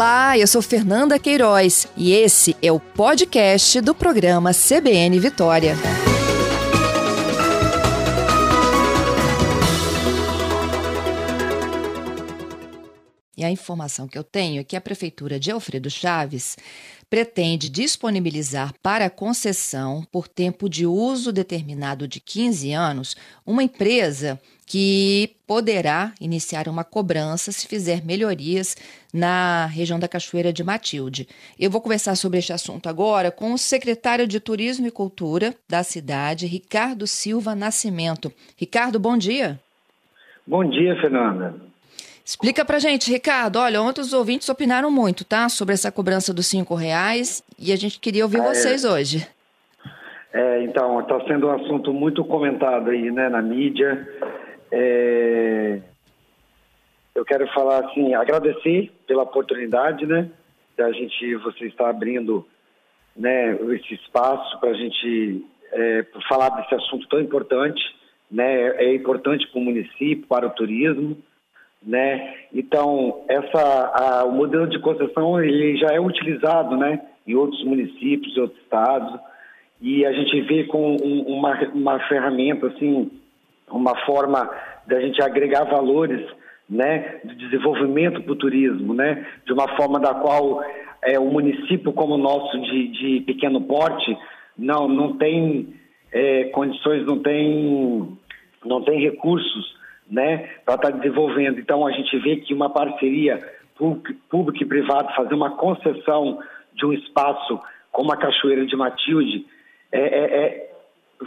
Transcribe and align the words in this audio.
Olá, 0.00 0.38
eu 0.38 0.46
sou 0.46 0.62
Fernanda 0.62 1.18
Queiroz 1.18 1.86
e 1.94 2.12
esse 2.12 2.56
é 2.62 2.72
o 2.72 2.80
podcast 2.80 3.82
do 3.82 3.94
programa 3.94 4.50
CBN 4.54 5.20
Vitória. 5.20 5.76
E 13.36 13.44
a 13.44 13.50
informação 13.50 14.08
que 14.08 14.16
eu 14.16 14.24
tenho 14.24 14.62
é 14.62 14.64
que 14.64 14.74
a 14.74 14.80
Prefeitura 14.80 15.38
de 15.38 15.50
Alfredo 15.50 15.90
Chaves 15.90 16.56
pretende 17.10 17.68
disponibilizar 17.68 18.72
para 18.82 19.10
concessão, 19.10 20.06
por 20.10 20.28
tempo 20.28 20.66
de 20.66 20.86
uso 20.86 21.30
determinado 21.30 22.08
de 22.08 22.20
15 22.20 22.72
anos, 22.72 23.16
uma 23.44 23.62
empresa 23.62 24.40
que 24.70 25.32
poderá 25.48 26.12
iniciar 26.20 26.68
uma 26.68 26.84
cobrança 26.84 27.50
se 27.50 27.66
fizer 27.66 28.04
melhorias 28.04 28.76
na 29.12 29.66
região 29.66 29.98
da 29.98 30.06
Cachoeira 30.06 30.52
de 30.52 30.62
Matilde. 30.62 31.26
Eu 31.58 31.68
vou 31.72 31.80
conversar 31.80 32.14
sobre 32.14 32.38
este 32.38 32.52
assunto 32.52 32.88
agora 32.88 33.32
com 33.32 33.52
o 33.52 33.58
secretário 33.58 34.28
de 34.28 34.38
Turismo 34.38 34.86
e 34.86 34.92
Cultura 34.92 35.56
da 35.68 35.82
cidade, 35.82 36.46
Ricardo 36.46 37.04
Silva 37.04 37.52
Nascimento. 37.56 38.32
Ricardo, 38.56 39.00
bom 39.00 39.18
dia. 39.18 39.58
Bom 40.46 40.64
dia, 40.64 40.94
Fernanda. 41.00 41.52
Explica 42.24 42.64
pra 42.64 42.78
gente, 42.78 43.10
Ricardo. 43.10 43.56
Olha, 43.56 43.82
ontem 43.82 44.02
os 44.02 44.12
ouvintes 44.12 44.48
opinaram 44.48 44.88
muito, 44.88 45.24
tá? 45.24 45.48
Sobre 45.48 45.74
essa 45.74 45.90
cobrança 45.90 46.32
dos 46.32 46.46
cinco 46.46 46.76
reais 46.76 47.42
e 47.58 47.72
a 47.72 47.76
gente 47.76 47.98
queria 47.98 48.22
ouvir 48.22 48.38
é, 48.38 48.42
vocês 48.42 48.84
hoje. 48.84 49.26
É, 50.32 50.62
então, 50.62 51.00
está 51.00 51.20
sendo 51.26 51.48
um 51.48 51.50
assunto 51.50 51.92
muito 51.92 52.24
comentado 52.24 52.90
aí, 52.90 53.10
né, 53.10 53.28
na 53.28 53.42
mídia. 53.42 54.06
É, 54.72 55.80
eu 57.14 57.24
quero 57.24 57.46
falar 57.52 57.84
assim, 57.84 58.14
agradecer 58.14 58.90
pela 59.06 59.22
oportunidade, 59.22 60.06
né, 60.06 60.30
da 60.76 60.90
gente, 60.92 61.34
você 61.36 61.66
está 61.66 61.90
abrindo, 61.90 62.46
né, 63.16 63.52
esse 63.74 63.94
espaço 63.94 64.58
para 64.60 64.70
a 64.70 64.74
gente 64.74 65.44
é, 65.72 66.06
falar 66.28 66.50
desse 66.50 66.74
assunto 66.74 67.08
tão 67.08 67.20
importante, 67.20 67.82
né, 68.30 68.76
é 68.76 68.94
importante 68.94 69.46
para 69.48 69.60
o 69.60 69.64
município, 69.64 70.26
para 70.26 70.46
o 70.46 70.50
turismo 70.50 71.16
né? 71.82 72.34
Então, 72.52 73.24
essa, 73.28 73.92
a, 73.94 74.24
o 74.24 74.32
modelo 74.32 74.66
de 74.66 74.78
concessão 74.80 75.42
ele 75.42 75.76
já 75.78 75.88
é 75.88 76.00
utilizado, 76.00 76.76
né, 76.76 77.00
em 77.26 77.34
outros 77.34 77.64
municípios, 77.64 78.36
em 78.36 78.40
outros 78.40 78.60
estados, 78.60 79.20
e 79.80 80.04
a 80.04 80.12
gente 80.12 80.40
vê 80.42 80.64
com 80.64 80.96
um, 80.96 81.22
uma, 81.22 81.58
uma 81.72 82.08
ferramenta, 82.08 82.66
assim, 82.66 83.10
uma 83.70 83.96
forma 84.04 84.50
da 84.86 85.00
gente 85.00 85.22
agregar 85.22 85.64
valores, 85.64 86.26
né, 86.68 87.20
de 87.24 87.34
desenvolvimento 87.34 88.22
para 88.22 88.32
o 88.32 88.36
turismo, 88.36 88.94
né, 88.94 89.26
de 89.44 89.52
uma 89.52 89.68
forma 89.76 89.98
da 89.98 90.14
qual 90.14 90.62
é, 91.02 91.18
o 91.18 91.26
município 91.26 91.92
como 91.92 92.14
o 92.14 92.18
nosso 92.18 92.60
de, 92.60 92.88
de 92.88 93.20
pequeno 93.22 93.60
porte 93.62 94.16
não, 94.56 94.86
não 94.86 95.16
tem 95.16 95.74
é, 96.12 96.44
condições, 96.44 97.04
não 97.06 97.18
tem, 97.18 98.18
não 98.64 98.82
tem 98.82 99.00
recursos 99.00 99.74
né, 100.10 100.48
para 100.64 100.74
estar 100.74 100.90
tá 100.90 100.96
desenvolvendo. 100.96 101.58
Então, 101.58 101.86
a 101.86 101.92
gente 101.92 102.16
vê 102.18 102.36
que 102.36 102.52
uma 102.52 102.68
parceria 102.68 103.38
público 104.28 104.62
e 104.62 104.66
privado, 104.66 105.14
fazer 105.14 105.34
uma 105.34 105.56
concessão 105.56 106.38
de 106.74 106.84
um 106.84 106.92
espaço 106.92 107.58
como 107.90 108.12
a 108.12 108.16
Cachoeira 108.16 108.66
de 108.66 108.76
Matilde, 108.76 109.46
é, 109.90 110.00
é, 110.00 110.44
é, 110.44 110.69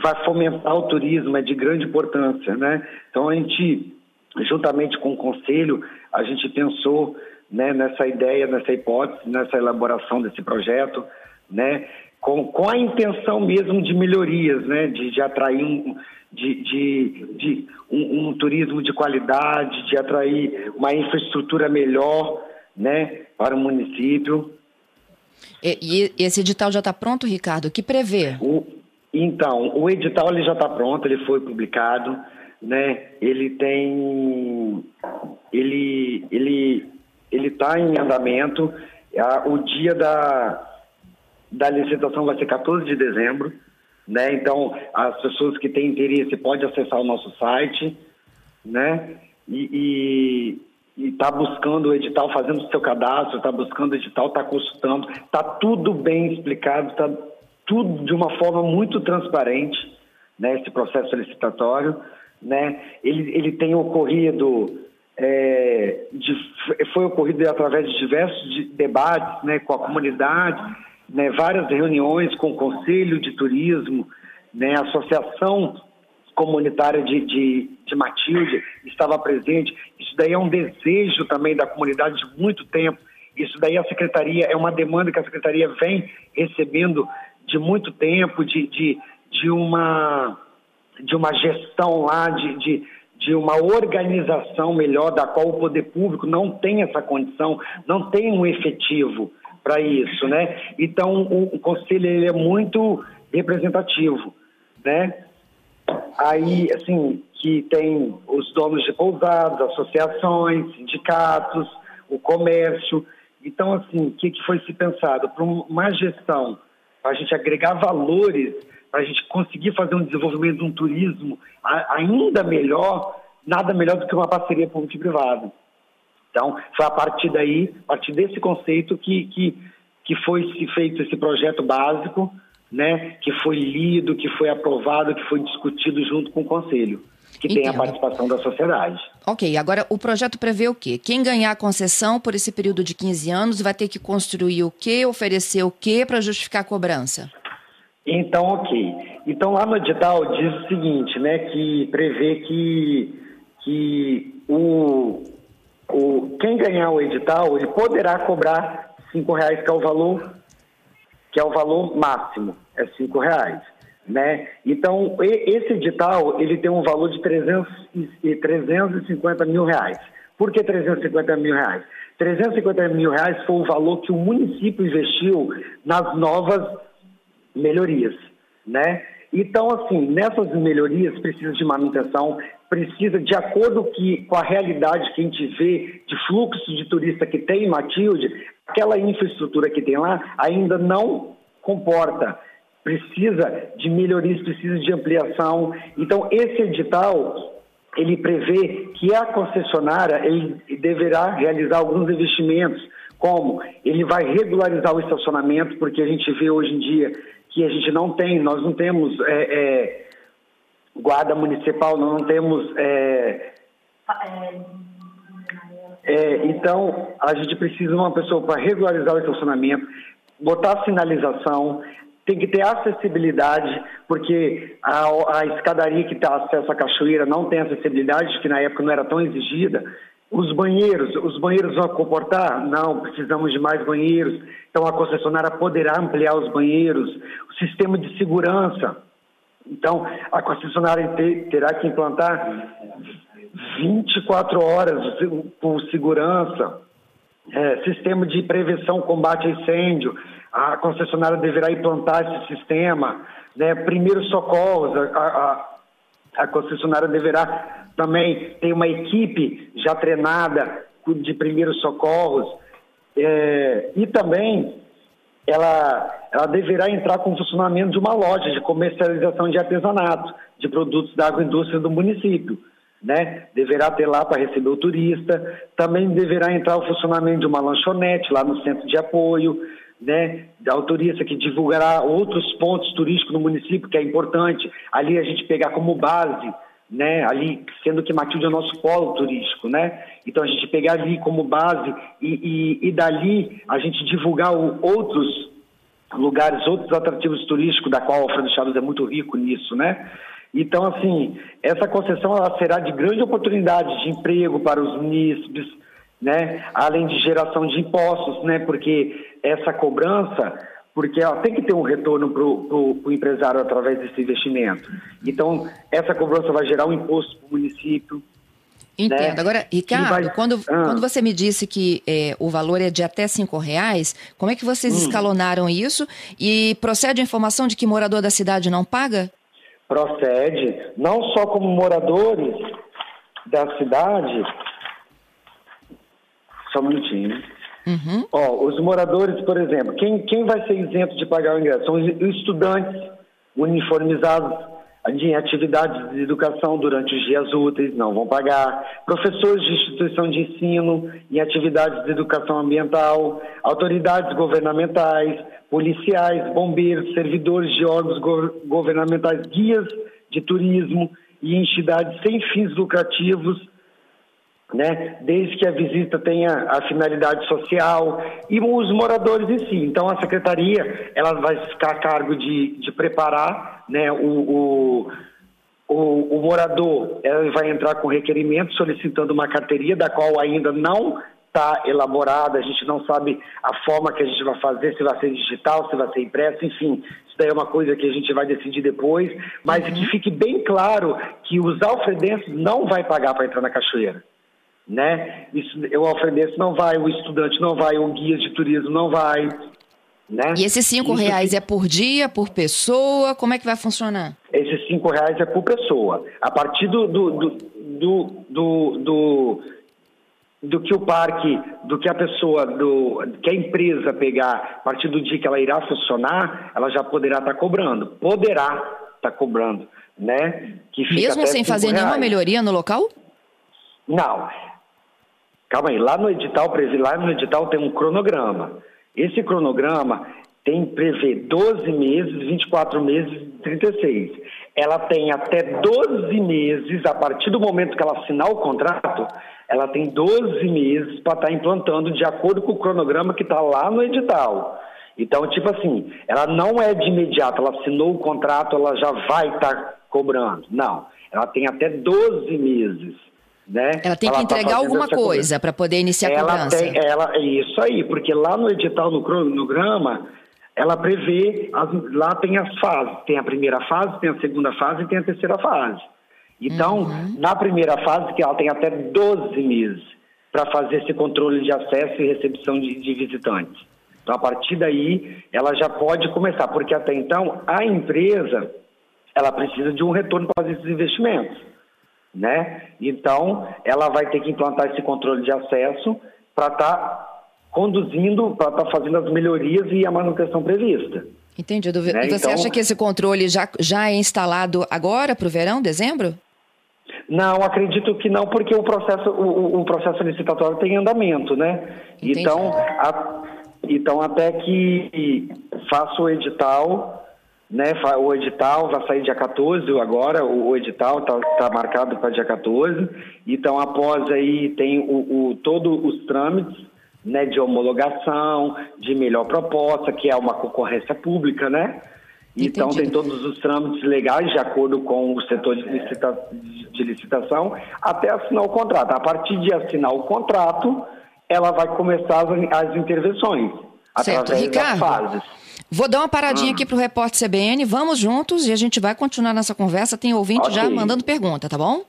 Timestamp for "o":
0.76-0.84, 5.14-5.18, 23.56-23.60, 27.66-27.72, 28.42-28.66, 29.78-29.90, 39.46-39.58, 47.00-47.06, 51.90-51.94, 52.66-52.70, 53.94-53.96, 72.52-72.56, 95.50-95.60, 101.24-101.56, 101.56-101.60, 112.10-112.18, 114.08-114.12, 136.42-136.46, 139.90-139.98, 140.68-140.76, 144.64-144.72, 145.64-145.72, 150.54-150.68, 154.50-155.24, 155.90-156.38, 156.92-157.00, 159.74-159.80, 161.44-161.52, 173.56-173.66, 174.12-174.16, 204.94-205.00, 219.16-219.20, 237.50-237.54, 267.34-267.38, 274.70-274.78, 276.78-276.88, 288.50-288.52, 294.54-294.80, 298.20-298.24, 312.44-313.12, 317.48-317.52, 322.38-322.48, 341.56-341.60, 374.12-374.18, 374.26-375.12, 375.88-376.38, 376.38-376.42, 395.98-396.06, 396.98-397.08, 397.98-398.12, 410.96-411.00, 438.52-438.58, 442.74-442.78, 448.14-448.20, 495.48-495.50, 498.76-498.84, 499.30-499.82, 499.82-499.86, 506.22-506.30, 508.18-508.36, 510.46-510.78, 515.00-515.50, 515.50-515.56, 525.34-525.42, 528.64-528.70, 530.14-530.22, 536.96-537.00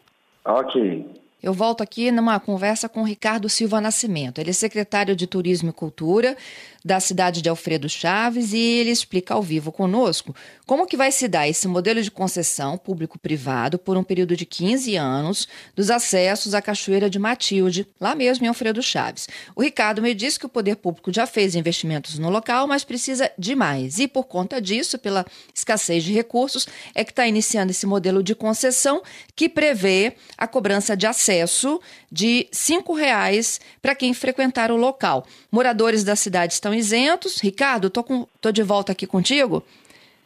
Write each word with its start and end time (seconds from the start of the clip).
Ok. 0.45 1.24
Eu 1.45 1.53
volto 1.53 1.83
aqui 1.83 2.11
numa 2.11 2.41
conversa 2.41 2.89
com 2.89 3.03
Ricardo 3.03 3.51
Silva 3.51 3.79
Nascimento. 3.79 4.39
Ele 4.39 4.49
é 4.49 4.53
secretário 4.55 5.15
de 5.15 5.27
Turismo 5.27 5.69
e 5.69 5.73
Cultura 5.75 6.39
da 6.85 7.01
cidade 7.01 7.41
de 7.41 7.49
Alfredo 7.49 7.89
Chaves 7.89 8.53
e 8.53 8.59
ele 8.59 8.91
explica 8.91 9.33
ao 9.33 9.43
vivo 9.43 9.73
conosco 9.73 10.35
como 10.67 10.87
que 10.87 10.99
vai 10.99 11.11
se 11.11 11.27
dar 11.27 11.49
esse 11.49 11.67
modelo 11.67 12.03
de 12.03 12.11
concessão 12.11 12.77
público-privado 12.77 13.79
por 13.79 13.97
um 13.97 14.05
período 14.05 14.37
de 14.37 14.45
15 14.45 14.95
anos 14.97 15.49
dos 15.75 15.91
acessos 15.91 16.55
à 16.55 16.61
Cachoeira 16.61 17.09
de 17.09 17.19
Matilde, 17.19 17.87
lá 17.99 18.15
mesmo 18.15 18.45
em 18.45 18.49
Alfredo 18.49 18.83
Chaves. 18.83 19.29
O 19.57 19.63
Ricardo 19.63 20.03
me 20.03 20.15
disse 20.15 20.39
que 20.39 20.45
o 20.45 20.49
poder 20.49 20.77
público 20.77 21.13
já 21.13 21.27
fez 21.27 21.55
investimentos 21.55 22.19
no 22.19 22.29
local, 22.29 22.67
mas 22.67 22.85
precisa 22.85 23.31
de 23.39 23.55
mais. 23.55 23.99
E 23.99 24.07
por 24.07 24.25
conta 24.25 24.61
disso, 24.61 24.99
pela 24.99 25.25
escassez 25.55 26.05
de 26.05 26.13
recursos, 26.13 26.67
é 26.95 27.03
que 27.03 27.13
está 27.13 27.27
iniciando 27.27 27.71
esse 27.71 27.87
modelo 27.87 28.23
de 28.23 28.35
concessão 28.35 29.03
que 29.35 29.49
prevê 29.49 30.17
a 30.37 30.47
cobrança 30.47 30.95
de 30.95 31.07
acesso 31.35 31.81
de 32.11 32.39
R$ 32.39 32.49
5,00 32.53 33.61
para 33.83 33.95
quem 33.95 34.15
frequentar 34.15 34.71
o 34.71 34.77
local. 34.77 35.27
Moradores 35.51 36.05
da 36.05 36.15
cidade 36.17 36.53
estão 36.53 36.73
isentos. 36.73 37.41
Ricardo, 37.41 37.91
tô, 37.91 38.03
com, 38.05 38.27
tô 38.41 38.53
de 38.53 38.63
volta 38.63 38.93
aqui 38.93 39.07
contigo. 39.07 39.65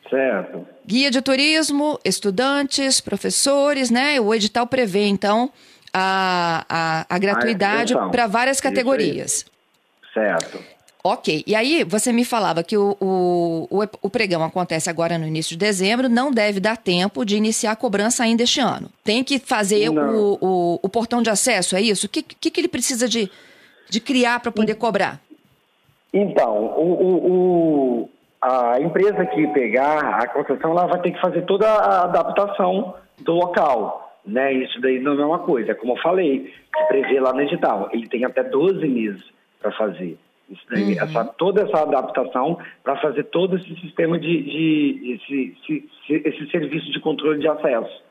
Certo. 0.08 0.66
Guia 0.86 1.10
de 1.10 1.20
turismo, 1.20 1.98
estudantes, 2.04 3.00
professores, 3.00 3.90
né? 3.90 4.20
O 4.20 4.34
edital 4.34 4.66
prevê, 4.66 5.06
então, 5.06 5.50
a, 5.92 6.64
a, 6.68 7.06
a 7.14 7.18
gratuidade 7.18 7.94
para 8.10 8.26
várias 8.26 8.60
categorias. 8.60 9.44
Certo. 10.14 10.77
Ok. 11.02 11.44
E 11.46 11.54
aí, 11.54 11.84
você 11.84 12.12
me 12.12 12.24
falava 12.24 12.62
que 12.62 12.76
o, 12.76 12.96
o, 13.00 13.68
o, 14.02 14.10
pregão 14.10 14.42
acontece 14.42 14.90
agora 14.90 15.16
no 15.16 15.26
início 15.26 15.50
de 15.50 15.58
dezembro, 15.58 16.08
não 16.08 16.30
deve 16.30 16.58
dar 16.58 16.76
tempo 16.76 17.24
de 17.24 17.36
iniciar 17.36 17.72
a 17.72 17.76
cobrança 17.76 18.24
ainda 18.24 18.42
este 18.42 18.60
ano. 18.60 18.90
Tem 19.04 19.22
que 19.22 19.38
fazer 19.38 19.88
o, 19.88 20.38
o, 20.40 20.80
o, 20.82 20.88
portão 20.88 21.22
de 21.22 21.30
acesso, 21.30 21.76
é 21.76 21.80
isso? 21.80 22.06
O 22.06 22.08
que, 22.08 22.22
que, 22.22 22.50
que 22.50 22.60
ele 22.60 22.68
precisa 22.68 23.08
de, 23.08 23.30
de 23.88 24.00
criar 24.00 24.40
para 24.40 24.50
poder 24.50 24.74
cobrar? 24.74 25.20
Então, 26.12 26.56
o, 26.76 28.08
a 28.40 28.80
empresa 28.80 29.24
que 29.26 29.46
pegar 29.48 29.98
a 29.98 30.28
concessão, 30.28 30.70
ela 30.72 30.86
vai 30.86 31.00
ter 31.00 31.12
que 31.12 31.20
fazer 31.20 31.42
toda 31.42 31.68
a 31.68 32.04
adaptação 32.04 32.94
do 33.18 33.34
local. 33.34 34.16
Né? 34.26 34.52
Isso 34.52 34.80
daí 34.80 34.98
não 35.00 35.20
é 35.20 35.24
uma 35.24 35.40
coisa, 35.40 35.74
como 35.74 35.92
eu 35.92 36.02
falei, 36.02 36.52
que 36.74 36.84
prevê 36.84 37.20
lá 37.20 37.32
no 37.32 37.40
edital. 37.40 37.88
Ele 37.92 38.08
tem 38.08 38.24
até 38.24 38.42
12 38.42 38.86
meses 38.86 39.22
para 39.60 39.72
fazer. 39.72 40.18
Daí, 40.70 40.94
uhum. 40.94 41.02
essa, 41.02 41.24
toda 41.24 41.62
essa 41.62 41.82
adaptação 41.82 42.58
para 42.82 42.96
fazer 42.96 43.24
todo 43.24 43.56
esse 43.56 43.80
sistema 43.80 44.18
de, 44.18 44.42
de 44.42 45.12
esse, 45.14 45.56
esse, 45.68 46.28
esse, 46.28 46.50
serviço 46.50 46.90
de 46.90 47.00
controle 47.00 47.38
de 47.38 47.48
acesso. 47.48 48.02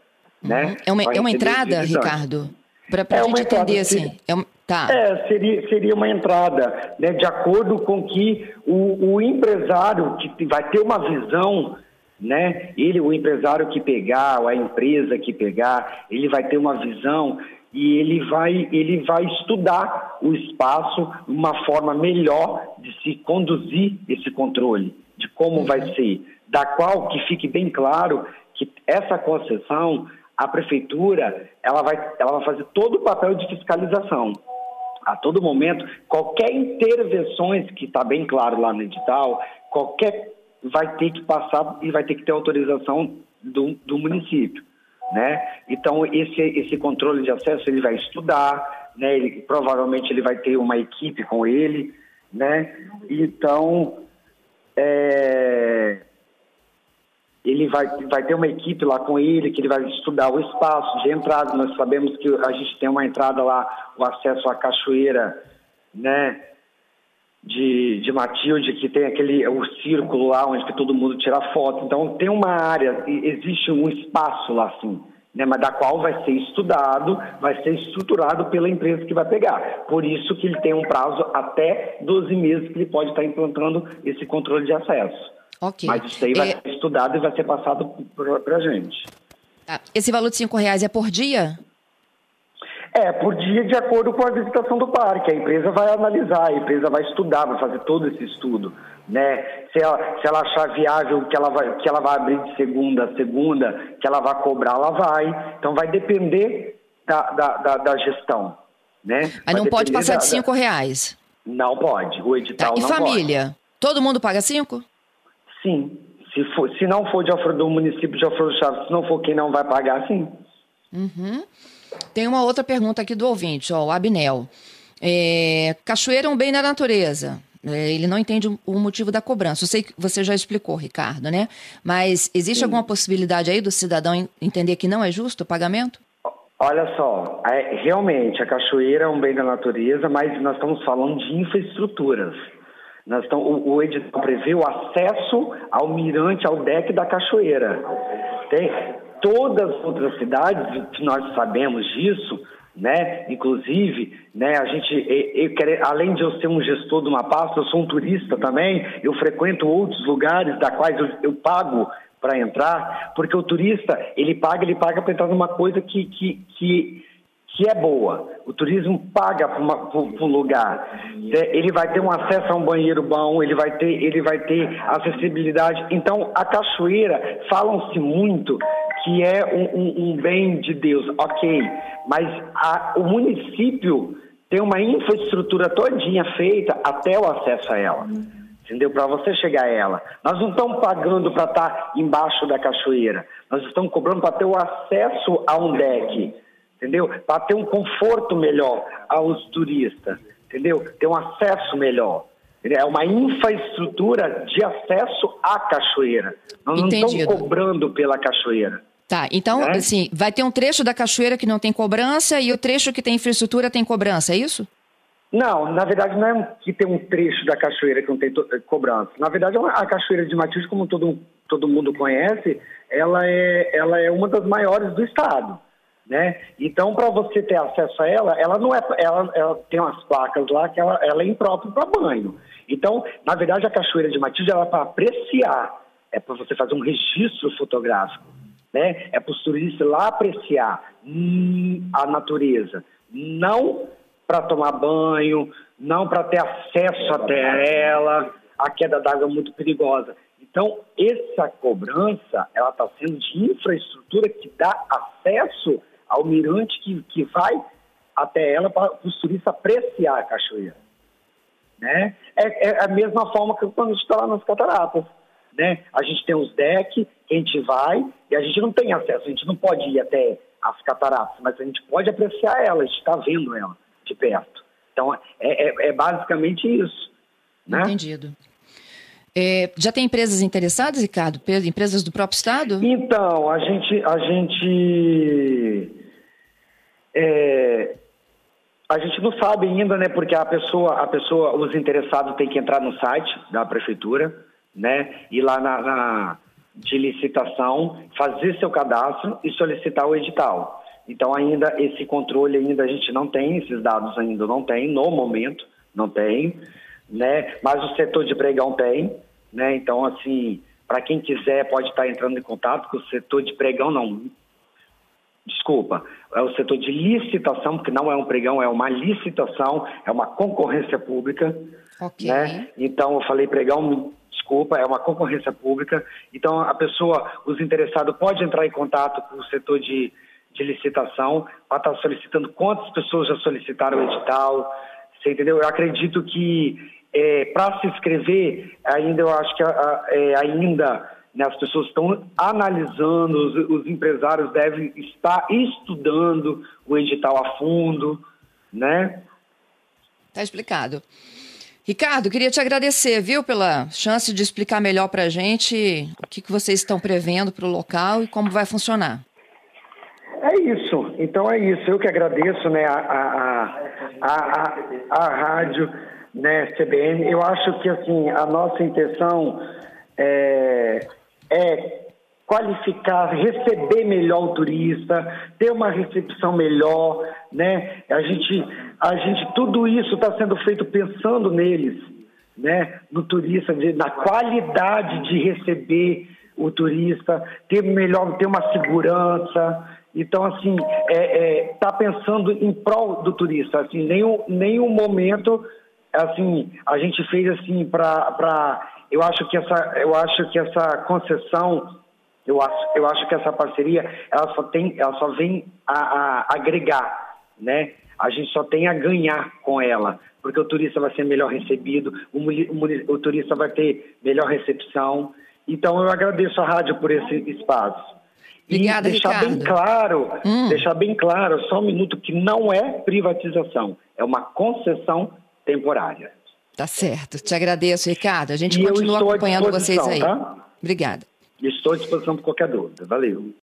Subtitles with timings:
[0.44, 0.50] Uhum.
[0.50, 0.78] Né?
[0.86, 2.50] É uma, é uma entrada, Ricardo?
[2.90, 4.18] Para a é gente entender assim.
[4.28, 4.88] É, um, tá.
[4.92, 10.70] é, seria, seria uma entrada, né, de acordo com que o, o empresário que vai
[10.70, 11.78] ter uma visão
[12.20, 12.74] né?
[12.78, 17.38] Ele, o empresário que pegar, ou a empresa que pegar, ele vai ter uma visão
[17.74, 24.32] e ele vai, ele vai estudar o espaço, uma forma melhor de se conduzir esse
[24.32, 25.96] controle, de como vai uhum.
[25.96, 30.08] ser, da qual que fique bem claro que essa concessão
[30.38, 34.34] a prefeitura ela vai, ela vai fazer todo o papel de fiscalização.
[35.04, 40.34] A todo momento, qualquer intervenções que está bem claro lá no edital, qualquer
[40.64, 44.64] vai ter que passar e vai ter que ter autorização do, do município,
[45.12, 45.62] né?
[45.68, 49.16] Então esse esse controle de acesso ele vai estudar, né?
[49.16, 51.94] Ele provavelmente ele vai ter uma equipe com ele,
[52.34, 52.76] né?
[53.10, 54.00] Então
[54.76, 56.02] é,
[57.48, 61.02] ele vai, vai ter uma equipe lá com ele, que ele vai estudar o espaço
[61.04, 61.54] de entrada.
[61.54, 65.42] Nós sabemos que a gente tem uma entrada lá, o acesso à cachoeira,
[65.96, 66.42] né,
[67.44, 71.86] de, de Matilde, que tem aquele o círculo lá onde todo mundo tira foto.
[71.86, 75.00] Então tem uma área, existe um espaço lá assim,
[75.34, 79.86] né, mas da qual vai ser estudado, vai ser estruturado pela empresa que vai pegar.
[79.88, 83.88] Por isso que ele tem um prazo até 12 meses que ele pode estar implantando
[84.04, 85.32] esse controle de acesso.
[85.62, 85.88] Ok.
[85.88, 86.62] Mas isso aí vai é...
[86.62, 87.94] ser estudado e vai ser passado
[88.44, 89.06] para a gente.
[89.66, 89.80] Tá.
[89.94, 91.58] Esse valor de cinco reais é por dia?
[93.00, 95.32] É, por dia de acordo com a visitação do parque.
[95.32, 98.74] A empresa vai analisar, a empresa vai estudar, vai fazer todo esse estudo.
[99.08, 99.38] Né?
[99.72, 103.04] Se, ela, se ela achar viável que ela, vai, que ela vai abrir de segunda
[103.04, 105.56] a segunda, que ela vai cobrar, ela vai.
[105.60, 108.58] Então vai depender da, da, da, da gestão.
[109.06, 109.32] Né?
[109.46, 111.16] Mas não pode passar da, de cinco reais?
[111.46, 112.80] Não pode, o edital tá.
[112.80, 113.44] e não família?
[113.44, 113.56] Pode.
[113.80, 114.84] Todo mundo paga cinco?
[115.62, 116.00] Sim.
[116.34, 119.22] Se, for, se não for de Alfredo, do município de Alfredo Chaves, se não for
[119.22, 120.28] quem não vai pagar, sim.
[120.92, 121.44] Uhum.
[122.14, 124.48] Tem uma outra pergunta aqui do ouvinte, ó, o Abnel.
[125.02, 127.40] É, cachoeira é um bem da natureza.
[127.66, 129.64] É, ele não entende o motivo da cobrança.
[129.64, 131.48] Eu sei que você já explicou, Ricardo, né?
[131.84, 132.66] Mas existe sim.
[132.66, 136.00] alguma possibilidade aí do cidadão entender que não é justo o pagamento?
[136.60, 141.18] Olha só, é, realmente a cachoeira é um bem da natureza, mas nós estamos falando
[141.20, 142.36] de infraestruturas.
[143.06, 147.80] Nós estamos, o, o edital prevê o acesso ao mirante, ao deck da cachoeira.
[148.50, 148.72] Tem
[149.22, 152.40] todas as outras cidades, que nós sabemos disso,
[152.78, 153.26] né?
[153.30, 157.60] Inclusive, né, a gente, eu, eu, além de eu ser um gestor de uma pasta,
[157.60, 161.90] eu sou um turista também, eu frequento outros lugares da quais eu, eu pago
[162.22, 166.46] para entrar, porque o turista, ele paga, ele paga para entrar numa coisa que, que,
[166.58, 167.06] que,
[167.56, 168.32] que é boa.
[168.46, 171.02] O turismo paga para um lugar.
[171.34, 174.40] É, ele vai ter um acesso a um banheiro bom, ele vai ter, ele vai
[174.40, 175.86] ter acessibilidade.
[175.92, 178.58] Então, a cachoeira, falam-se muito
[179.08, 181.62] que é um, um, um, bem de Deus, ok,
[182.10, 184.18] mas a, o município
[184.50, 188.08] tem uma infraestrutura todinha feita até o acesso a ela
[188.66, 188.92] entendeu?
[188.92, 190.02] Para você chegar a ela.
[190.22, 194.44] Nós não estamos pagando para estar tá embaixo da cachoeira, nós estamos cobrando para ter
[194.44, 196.36] o acesso a um deck,
[196.76, 197.10] entendeu?
[197.26, 200.84] Para ter um conforto melhor aos turistas, entendeu?
[201.00, 202.26] Ter um acesso melhor.
[202.62, 206.36] É uma infraestrutura de acesso à cachoeira.
[206.66, 207.02] Nós Entendido.
[207.02, 208.82] não estamos cobrando pela cachoeira.
[209.08, 209.78] Tá, então, né?
[209.78, 213.02] assim, vai ter um trecho da cachoeira que não tem cobrança e o trecho que
[213.02, 214.68] tem infraestrutura tem cobrança, é isso?
[215.32, 218.60] Não, na verdade não é que tem um trecho da cachoeira que não tem eh,
[218.66, 219.12] cobrança.
[219.18, 222.60] Na verdade, a cachoeira de Matilde, como todo, todo mundo conhece,
[222.90, 225.58] ela é, ela é uma das maiores do estado.
[226.06, 226.40] Né?
[226.58, 230.50] Então, para você ter acesso a ela, ela não é, ela, ela tem umas placas
[230.50, 232.40] lá que ela, ela é imprópria para banho.
[232.68, 236.74] Então, na verdade, a cachoeira de Matilde ela é para apreciar, é para você fazer
[236.74, 238.37] um registro fotográfico,
[238.74, 239.10] né?
[239.12, 243.88] É para os turistas lá apreciar hum, a natureza, não
[244.26, 250.16] para tomar banho, não para ter acesso até ela, a queda d'água é muito perigosa.
[250.42, 257.24] Então, essa cobrança, ela está sendo de infraestrutura que dá acesso ao mirante que, que
[257.26, 257.54] vai
[258.16, 260.76] até ela para os turistas apreciar a cachoeira.
[261.80, 262.16] Né?
[262.36, 265.04] É, é, a mesma forma que quando a gente está lá nas cataratas.
[265.58, 265.84] Né?
[265.94, 269.26] A gente tem os decks, que a gente vai, e a gente não tem acesso,
[269.26, 272.86] a gente não pode ir até as cataratas, mas a gente pode apreciar ela, a
[272.86, 274.64] gente está vendo ela de perto.
[274.94, 277.12] Então, é, é, é basicamente isso.
[277.68, 277.82] Né?
[277.82, 278.36] Entendido.
[279.36, 281.40] É, já tem empresas interessadas, Ricardo?
[281.64, 282.84] Empresas do próprio Estado?
[282.84, 284.04] Então, a gente.
[284.04, 285.92] A gente
[287.14, 287.96] é,
[288.90, 290.08] a gente não sabe ainda, né?
[290.08, 294.34] Porque a pessoa, a pessoa, os interessados têm que entrar no site da prefeitura,
[294.76, 295.26] né?
[295.30, 296.38] Ir lá na, na
[296.78, 300.84] de licitação, fazer seu cadastro e solicitar o edital.
[301.08, 305.10] Então ainda esse controle ainda a gente não tem, esses dados ainda não tem, no
[305.10, 306.56] momento não tem,
[307.10, 307.56] né?
[307.64, 309.16] Mas o setor de pregão tem,
[309.52, 309.76] né?
[309.76, 313.90] Então assim, para quem quiser pode estar entrando em contato com o setor de pregão
[313.90, 314.22] não.
[315.48, 316.04] Desculpa,
[316.36, 320.28] é o setor de licitação, porque não é um pregão, é uma licitação, é uma
[320.28, 321.58] concorrência pública.
[322.02, 322.28] Okay.
[322.28, 322.68] Né?
[322.78, 324.12] Então, eu falei pregão,
[324.48, 326.06] desculpa, é uma concorrência pública.
[326.34, 330.14] Então, a pessoa, os interessados, pode entrar em contato com o setor de
[330.58, 334.76] de licitação para estar tá solicitando quantas pessoas já solicitaram o edital,
[335.22, 335.58] você entendeu?
[335.58, 336.76] Eu acredito que
[337.14, 343.38] é, para se inscrever, ainda eu acho que é, ainda né, as pessoas estão analisando,
[343.38, 348.20] os, os, empresários devem estar estudando o edital a fundo,
[348.74, 349.22] né?
[350.34, 351.04] Tá explicado.
[351.88, 356.42] Ricardo, queria te agradecer, viu, pela chance de explicar melhor para a gente o que,
[356.42, 359.22] que vocês estão prevendo para o local e como vai funcionar.
[360.42, 361.90] É isso, então é isso.
[361.90, 363.82] Eu que agradeço né, a, a,
[364.22, 364.78] a,
[365.12, 365.90] a, rádio
[366.36, 367.32] né, CBN.
[367.32, 369.58] Eu acho que assim, a nossa intenção
[370.18, 371.08] é,
[371.50, 372.07] é
[372.48, 378.04] qualificar, receber melhor o turista, ter uma recepção melhor, né?
[378.10, 378.66] A gente,
[379.00, 382.02] a gente, tudo isso está sendo feito pensando neles,
[382.58, 383.02] né?
[383.12, 390.76] No turista, na qualidade de receber o turista, ter melhor, ter uma segurança, então, assim,
[390.76, 393.82] está é, é, tá pensando em prol do turista.
[393.82, 395.64] Assim, nenhum, nenhum momento,
[396.12, 398.82] assim, a gente fez assim para,
[399.12, 402.00] eu acho que essa, eu acho que essa concessão,
[402.48, 406.46] eu acho, eu acho que essa parceria, ela só tem, ela só vem a, a
[406.56, 407.92] agregar, né?
[408.18, 412.14] A gente só tem a ganhar com ela, porque o turista vai ser melhor recebido,
[412.34, 415.36] o, o, o turista vai ter melhor recepção.
[415.68, 418.16] Então, eu agradeço a rádio por esse espaço.
[418.66, 419.50] Obrigada, e deixar Ricardo.
[419.50, 420.70] bem claro, hum.
[420.70, 425.32] deixar bem claro, só um minuto, que não é privatização, é uma concessão
[425.66, 426.32] temporária.
[426.76, 427.40] Tá certo.
[427.40, 428.52] Te agradeço, Ricardo.
[428.52, 430.20] A gente e continua acompanhando vocês aí.
[430.20, 430.56] Tá?
[430.82, 431.26] Obrigada.
[431.62, 433.06] Estou à disposição para qualquer dúvida.
[433.06, 433.54] Valeu.